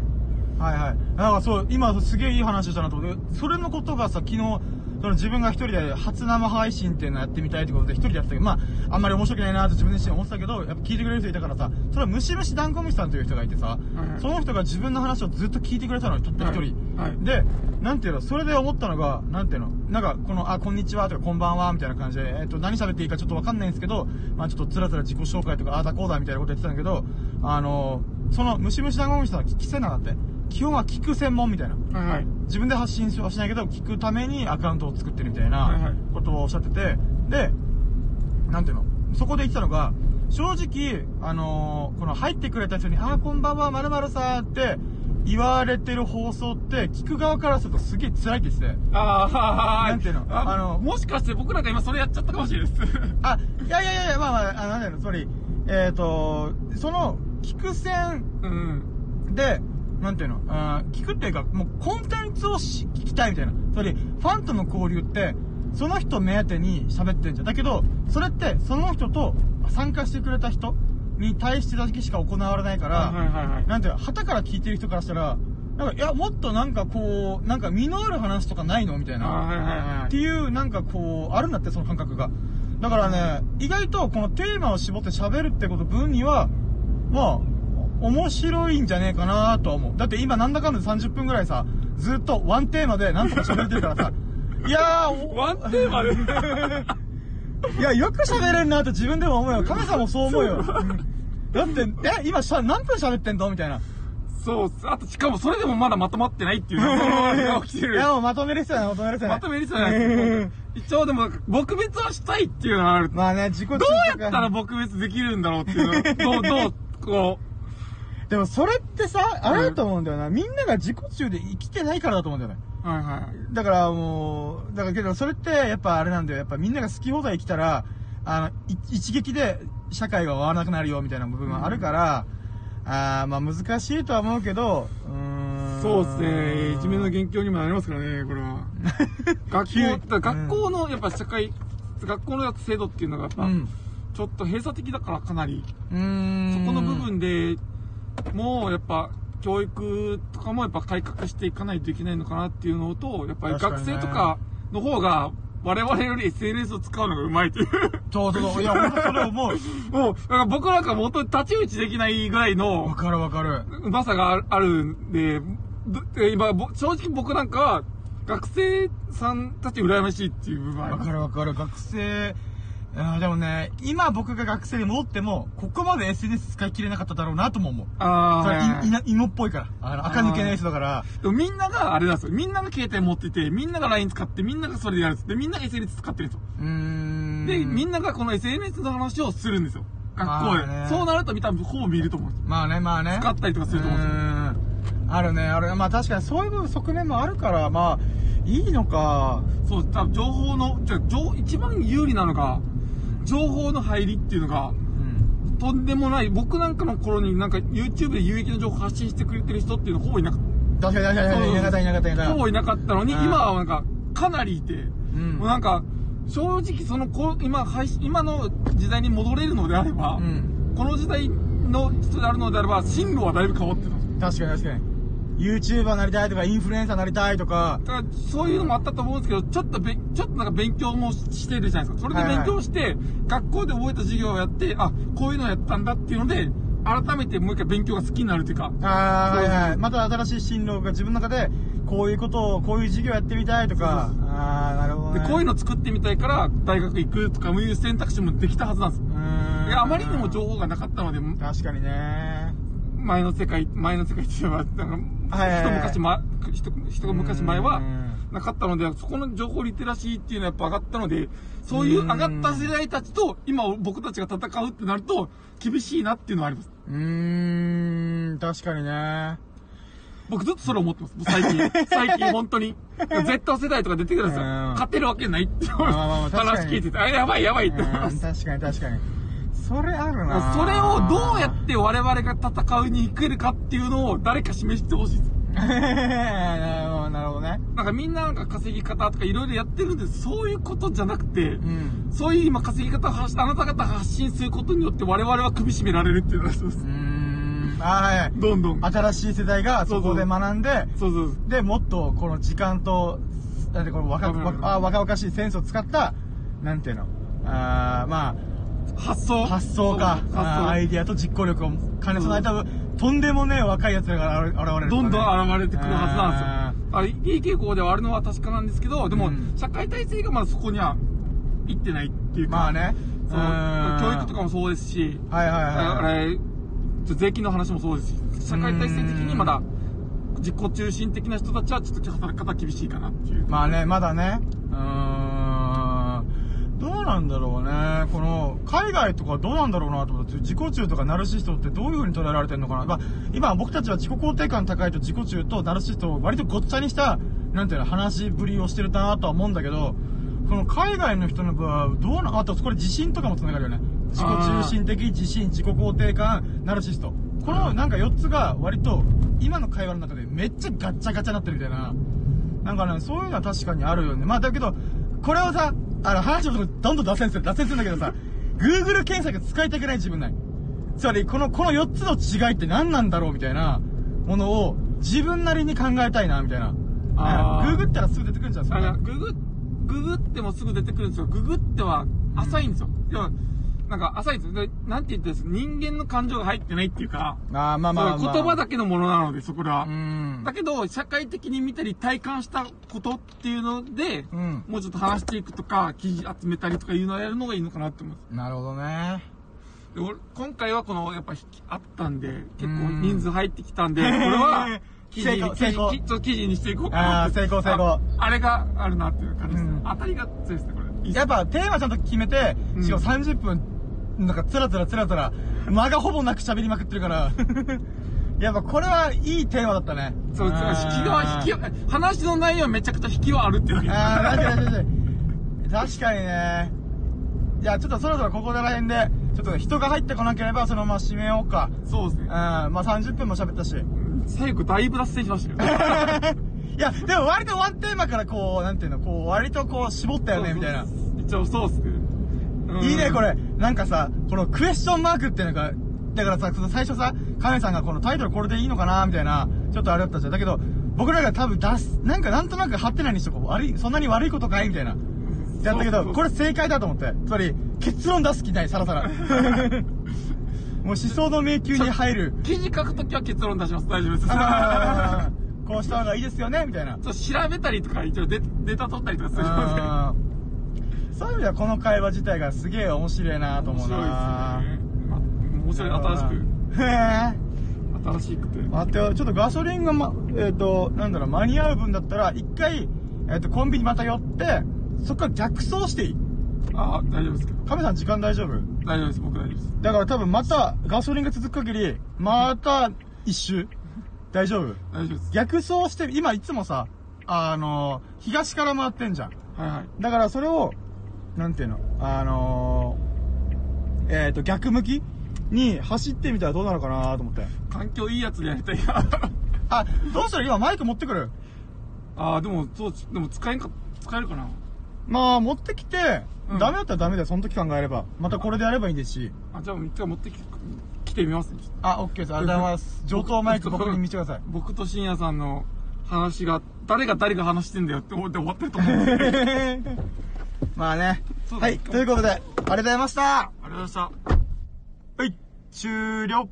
[0.58, 0.96] はいはい。
[1.16, 4.60] なんかそう、今すげえいい話したなと思って、それのことがさ、昨日、
[5.04, 8.52] その自分が一人で初生配信っていうのやってみたいってことで一人でやってたけど、ま
[8.88, 13.78] あ、あんまり面白くないなって自分自身思ってたけど、やっぱ聞いてくれる人いたからさ、それはムシムシダンゴムシさんという人がいてさ、
[14.18, 16.60] いその人が自分の話をずっと聞いてくれたのに、たった一人。
[16.96, 17.44] はいはいで、
[17.82, 27.04] なんていうの、それで思ったのが、なんていうの、なんか、この、あ、こんにちはとか、こんばんは、みたいな感じで、えっと、何喋っていいかちょっとわかんないんですけど、まあちょっとつらつら自己紹介とか、あーだこうだみたいなこと言ってたんだけど、
[27.42, 30.12] あの、その、ムシムシダンゴムシさんは聞きせなかった。
[30.54, 31.74] 基本は聞く専門みたいな。
[31.98, 32.24] はいはい。
[32.46, 36.96] 自分で発信はしないけど、聞くためにアカウントを作ってるみたいないことをおっしゃってて、
[37.28, 37.50] で、
[38.50, 38.84] なんていうの？
[39.14, 39.92] そこで言ってたのが、
[40.30, 44.78] 正直、あのーこの入ってくれた人に、あー、こんばんは、まるまるさんって
[45.24, 48.78] 言われてる放送って、聞く側からするとすげえ辛いって言ってて。
[48.92, 50.24] ああ、なんていうの？
[50.28, 52.82] ああのもしかして僕なんか今それやっちゃったかもしれないです。
[53.22, 55.26] あ、いやいやいや、まあまあ、あなんだろう、つまり、
[55.66, 58.84] えっ、と、その、聞く線うん。
[60.04, 60.40] で、なんていうの？
[60.48, 63.52] あー聞くっていうか、もうコンテンツをし聞きたいみたいな。
[63.72, 65.34] つまり、ファンとの交流って、
[65.72, 67.46] その人目当てに喋ってんじゃん。
[67.46, 69.34] だけど、それって、その人と
[69.68, 70.74] 参加してくれた人
[71.18, 73.66] に対してだけしか行われないから、はいはいはい。
[73.66, 75.38] なんていうの、旗から聞いてる人からしたら、
[75.76, 78.96] なんか、いや、もっとなんかこう、なんか身のある話とかないの？
[78.98, 79.26] みたいな。
[79.26, 82.30] あはいはいはいっていう、なんかこう、あるんだって、その感覚が。
[82.80, 86.48] だからね、意外とこのテーマを絞って喋るってこと分には、
[87.10, 87.38] まあ、
[88.04, 89.96] 面白いんじゃねえかなとは思う。
[89.96, 91.64] だって今なんだかんだで30分ぐらいさ、
[91.96, 94.12] ずっとワンテーマでなんとか喋れてるからさ、
[94.66, 96.12] いやー、おワンテーマで？
[97.78, 99.62] いや、よく喋れんなって自分でも思うよ。
[99.64, 100.62] カメさんもそう思うよ。
[101.52, 103.48] だって、え、今しゃ、何分喋ってんの？
[103.50, 103.80] みたいな。
[104.44, 104.70] そう。
[104.84, 106.88] あと、しかもそれでもまだまとまってないっていうの
[107.58, 107.94] が起きてる。
[107.94, 109.38] いや、もうまとめる必要ない、まとめる必要ない。
[109.38, 110.50] まとめる必要ない。
[110.74, 113.08] 一応でも、撲滅はしたいっていうのはある。
[113.08, 113.80] どまあね、自己中う
[114.20, 115.92] やったら撲滅できるんだろうっていうの。
[115.92, 117.38] どう、どう、こ
[118.28, 120.30] でもそれってさ、あれだと思うんだよな。
[120.30, 122.58] みんなが自己中で生きてないからだと思うんだよね。
[122.84, 122.88] う。
[122.88, 123.54] はいはい。
[123.54, 126.38] だからもう、だからけどそれってやっぱあれなんだよ。
[126.38, 127.84] やっぱみんなが好き放題生きたら、
[128.24, 129.58] あの、い一撃で
[129.90, 132.26] 社会が終わらなくなるよみたいな部分があるから、
[132.87, 135.82] あーまあ難しいとは思うけど、う。
[135.82, 136.72] そうですね。
[136.72, 138.66] いじめの元凶にもなりますからね、これは。
[139.50, 139.70] 学
[140.08, 141.52] 校、学校の、やっぱ社会、
[142.02, 143.68] 学校の制度っていうのがやっぱ、うん。
[144.14, 145.64] ちょっと閉鎖的だからかなり。
[145.66, 145.98] そこ
[146.72, 147.56] の部分で
[148.33, 154.38] もうやっぱ、教育とかもやっぱ改革していかないといけないのかなっていうのと、やっぱり学生とか
[154.72, 157.66] の方が、我々より SNS を使うのがうまいという。
[158.12, 158.62] そうそうそう。
[158.62, 159.57] いや、ほんとそれ思う。
[159.90, 163.64] もう、だから僕なんかもう本当に太刀打ちできないぐらいわのかるわかる。
[163.83, 165.40] うまさがあるんで、
[165.87, 167.83] どで今、ぼ正直僕なんかは、
[168.27, 171.55] 学生さんたち羨ましいっていう部分わかるわかる。
[171.55, 172.35] 学生、
[172.96, 177.87] あーでもね、今僕が学生に戻っても、ここまで SNS 使い切れなかっただろうなとも思う。
[177.98, 179.66] ああ、それはいはいい芋っぽいから。
[179.83, 181.04] あの、垢抜けない人だから。
[181.20, 182.33] でもみんながあれなんですよ。
[182.33, 185.28] みんなが携帯持ってて、みんなが LINE 使って、みんながそれでやるんです。
[185.28, 186.42] で、みんなが SNS 使ってるんですよ。
[186.61, 187.46] うーん。
[187.46, 189.85] で、みんながこの SNS の話をするんですよ。
[190.16, 190.66] 学校で。
[190.66, 192.48] まあねそうなると見たらほぼ見ると思うんですよ。
[192.48, 193.18] まあね、まあね。
[193.20, 194.14] 使ったりとかすると思うんですよ。
[194.14, 194.74] うーん
[195.09, 195.74] あるね、ある。
[195.76, 197.98] まあ確かにそういう側面もあるから、まあ、
[198.46, 199.42] いいのか。
[199.68, 200.98] そう、多分情報の、じゃ
[201.37, 202.61] 一番有利なのが、
[203.24, 205.58] 情報の入りっていうのが、うん。
[205.58, 206.28] とんでもない。
[206.30, 210.40] 僕なんかの頃になんか YouTube で有益な情報発信してくれてる人っていうのほぼいなかっ
[210.80, 212.24] 確かに確かに、いなかったいなかったいなた。
[212.24, 215.82] かっほぼいなかったのに、うん今はなんか、かなりいて、んもうなんか、
[216.28, 220.24] 正直その、こう今、配信今の時代に戻れるのであれば、た。
[220.24, 220.74] うん。
[220.76, 223.88] この時代の人であるのであれば、進路はだいぶ変わって
[224.20, 224.26] た。
[224.30, 224.93] 確かに確かに。
[225.38, 232.09] YouTuber なりたいとか、インフルエンサーなりたいとか、だからそういうのもあったと思うんですけど、ちょっとべ、ちょっとなんか勉強もしてるじゃないですか。
[232.09, 236.51] それではいはい勉強して、学校で覚えた授業をやって、あ、こういうのやったんだっていうので、
[236.85, 239.77] 改めてもう一回勉強が好きになるっていうか、ああ、はいはい。
[239.79, 241.51] また新しい進路が自分の中で、
[241.87, 245.27] こういうことを、こういう授業やってみたいとかああ、なるほどで、ね。
[245.29, 249.07] こういうの作ってみたいから、大学行くとか、そういう選択肢もできたはずなんですよ。
[249.09, 249.68] うーん。
[249.68, 252.55] いや、あまりにも情報がなかったので、確かにね。
[252.97, 261.29] 前の世界、前の世界って言えば、なんか、一昔ま、一一昔前はうんなかったので、そこの情報リテラシーっていうのはやっぱ上がったので、
[261.62, 265.29] そういう上がった世代たちと、今僕たちが戦うってなると、
[265.61, 266.70] 厳しいなっていうのはあります。
[266.88, 269.38] うーん、確かにね。
[270.29, 271.14] 僕ずっとそれ思ってます。
[271.25, 271.87] 最近。
[271.87, 272.75] 最近本当に。
[273.27, 274.44] Z 世代とか出てくるんですよ。
[274.44, 278.20] うん勝てるわけないって話聞いてて、あ、やばいやばいって思いまうんす。
[278.20, 278.99] 確かに確かに。
[279.54, 285.30] それあるなそれをどうやって我々が戦うに行けるかっていうのを誰か示してほしいです。
[285.54, 287.60] なるほど、ね。
[287.76, 290.22] なんかみんななんか稼ぎ方とかいろいろやってるんです。
[290.22, 292.08] そういうことじゃなくて、うん。
[292.10, 298.32] そういう今稼ぎ方を発しあなた方が発信することによって我々は首絞められるっていうのがそうですはいはい。
[298.34, 298.84] どんどん。
[298.84, 301.48] 新しい世代がそこで学んで、そうそうそう。
[301.48, 303.20] で、もっとこの時間と、
[303.72, 306.14] なんてこの若々しいセンスを使った、
[306.62, 307.06] なんていうの、
[307.44, 308.34] あーま
[308.96, 309.44] 発想？
[309.44, 311.70] あ、発想か、そうあーアイディアと実行力を
[312.02, 312.64] 兼ね備えた、
[312.96, 316.98] とんでもねえ若い奴らが現れる、どんどん現れてくるはずなんですよあ。
[316.98, 320.96] あいい傾向ではあるのは確かなんですけど、でも、うん社会体制がまだそこには
[321.66, 322.94] 行ってないっていうか、まあね
[323.28, 326.38] そううん教育とかもそうですし、はいはいはいあれ、
[327.04, 329.61] 税金の話もそうですし、社会体制的にまだ
[330.38, 333.46] 自己中心的な人たちはちょっと働き方厳しいかなっていう。
[333.48, 334.40] まあね、まだね。
[334.70, 335.34] うーん。
[335.34, 335.34] ど
[337.04, 338.06] なんだろうね。
[338.12, 342.84] この、海外とかどうなんだろうなと思って、自己中とかナルシストってどういう風に捉えられてるのかな。
[342.84, 342.98] まあ、
[343.32, 347.18] 今僕たちは自己肯定感高いと自己中とナルシストを割とごっちゃにした、
[347.52, 349.94] なんていうの、話ぶりをしてるなとは思うんだけど、
[350.48, 353.80] この海外の人の場合はどうな、あとこれ自信とかも繋がるよね。
[354.10, 357.12] 自己中心的、自信、自己肯定感、ナルシスト。
[357.44, 359.04] このなんか4つが割と
[359.40, 361.92] 今の会話の中でめっちゃガッチャガチャになってるみたいな。
[362.62, 364.24] なんかね、そういうのは確かにあるよね。
[364.24, 364.74] まあだけど、
[365.22, 368.14] これをさ、あの話をどんどん脱線する、脱線するんだけどさ、
[368.58, 370.34] Google 検索使いたくない自分ない。
[370.98, 372.14] つまり、この、この4つの
[372.48, 373.80] 違いって何なんだろうみたいな
[374.26, 376.74] ものを自分なりに考えたいな、みたいな。
[377.16, 379.32] あーググったらすぐ出てくるんじゃん、それあの、ググ、
[379.86, 381.26] ググってもすぐ出てくるんですよ。
[381.26, 382.88] ググっては浅いんですよ。
[383.88, 384.66] なんか浅いんですよ。
[384.66, 388.18] で、なんて言ってんです人間の感情が入ってないっていうか、あーまあまあまあ。
[388.33, 389.88] 言葉だけのものなので、そこらはう。
[389.90, 390.42] ん。
[390.44, 394.64] だけど、社会的に見たり体感したことっていうので、うん。
[394.66, 398.35] もうちょっと話していくとか、記事集めたりとかいうのをやるのがいいのかなって思います。
[398.35, 399.23] なるほどね。
[399.94, 401.35] で俺今回はこの、やっぱ
[401.68, 407.25] あったんで、結構うん人数入ってきたんで、これは、 記事成功に、記成功事にちょっと記事にしていこうかな。
[407.25, 409.64] あー成功成功ああれがあるなっていう感じです。
[409.66, 411.12] うん当たりが強いですね、これ。
[411.12, 413.62] やっぱテーマちゃんと決めて、うんしかも30分、
[414.18, 415.33] なんかつらつらつらつら、
[415.66, 417.33] 間がほぼなく喋りまくってるから。
[418.40, 420.14] やっぱこれはいいテーマだったね。
[420.35, 423.90] そう、そう引きは、引きは、話の内容はめちゃくちゃ引きはあるっていうわけ。
[423.90, 425.70] ああ、確かに確かに。
[425.70, 426.72] 確かにね。
[427.62, 431.70] いや、ちょっとそろそろここら辺で、ちょっと人が入ってこなければそのまま締めようか。
[431.85, 432.31] そうですねうん、。
[432.31, 433.77] まあ30分も喋ったし。
[434.27, 436.37] 最後だいぶ脱線しましたよ。
[436.77, 440.85] いや、でも割とワンテーマからこう、なんていうの、こう、割とこう絞ったよね、みたいな。
[441.18, 441.93] 一応そうっすね。
[442.80, 443.20] うんいいね、こ。
[443.20, 443.34] れ。
[443.58, 445.72] なんかさ、このクエスチョンマークっていうのが、
[446.14, 450.32] だからさ、その最初さ、カメさんがこのタイトルこれでいいのかなみたいな、ちょっとあれだったじゃん。
[450.32, 450.58] だけど、
[450.96, 453.46] 僕らが多分出す、なんかなんとなくハテナにしとこう。
[453.46, 454.68] 悪い、そんなに悪いことかい？
[454.68, 454.96] みたいな。
[455.62, 457.12] やったけど、これ正解だと思って。
[457.26, 459.08] つまり、結論出す気ない、さらさら。
[460.84, 462.34] もう思想の迷宮に入る。
[462.42, 463.88] 記事書くときは結論出します。
[463.88, 464.28] 大丈夫です。
[465.66, 466.92] こうした方がいいですよねみたいな。
[466.92, 470.24] ちょっと調べたりとか、一応デデータ取ったりとかするので。
[471.16, 474.85] そういう意味ではこの会話自体がすげえ面白いなと思うな面白いですね。
[475.09, 475.16] ま
[475.64, 476.83] 面白い、新しく。
[476.83, 477.44] へえ。
[478.05, 478.59] 新しくて。
[478.68, 482.88] 待ってよ、ちょっとガソリンがま、えっ、と、なんだろう、間に合う分だったら、一回、
[483.31, 484.62] えっ、と、コンビニまた寄って、
[485.05, 486.16] そこから逆走していい
[486.74, 487.64] ああ、大丈夫ですけど。
[487.64, 488.48] カメさん時間大丈夫？
[488.85, 489.72] 大丈夫です、僕大丈夫です。
[489.81, 492.90] だから多分また、ガソリンが続く限り、また、
[493.24, 493.68] 一周
[494.33, 494.74] 大丈夫？
[494.92, 495.31] 大丈夫です。
[495.33, 496.88] 逆走して、今いつもさ、
[497.27, 499.31] あの東から回ってんじゃん。
[499.57, 500.03] はいはい。
[500.03, 500.72] だからそれを、
[501.37, 505.03] なんていうの、あのー、えっ、と、逆向き
[505.51, 507.47] に走ってみたらどうなるかなと思って。
[507.70, 509.05] 環境いいやつでやりたいな。
[509.70, 510.44] あ、どうする？
[510.44, 511.31] 今マイク持ってくる
[512.16, 513.68] ああ、でも、そう、でも使えんか、
[514.01, 514.49] 使えるかな。
[515.09, 517.26] まあ、持ってきて、うんダメだったらダメだよ。
[517.26, 518.05] その時考えれば。
[518.20, 519.32] またこれでやればいいんですし。
[519.55, 520.39] あ、じゃあ一回持ってき
[521.07, 521.61] 来てみますね。
[521.80, 522.35] あ、オッケーです。
[522.35, 523.03] ありがとうございます。
[523.07, 524.43] 上等マイク僕に見せてください。
[524.49, 525.64] 僕と深夜さんの
[526.07, 528.95] 話が、誰が誰が話してんだよって思って終わってると思う。
[530.76, 531.22] まあね。
[531.50, 531.78] はい。
[531.78, 533.40] ということで、ありがとうございました。
[533.40, 535.22] ありがとうございました。
[535.22, 535.34] はい。
[535.70, 536.48] 終了。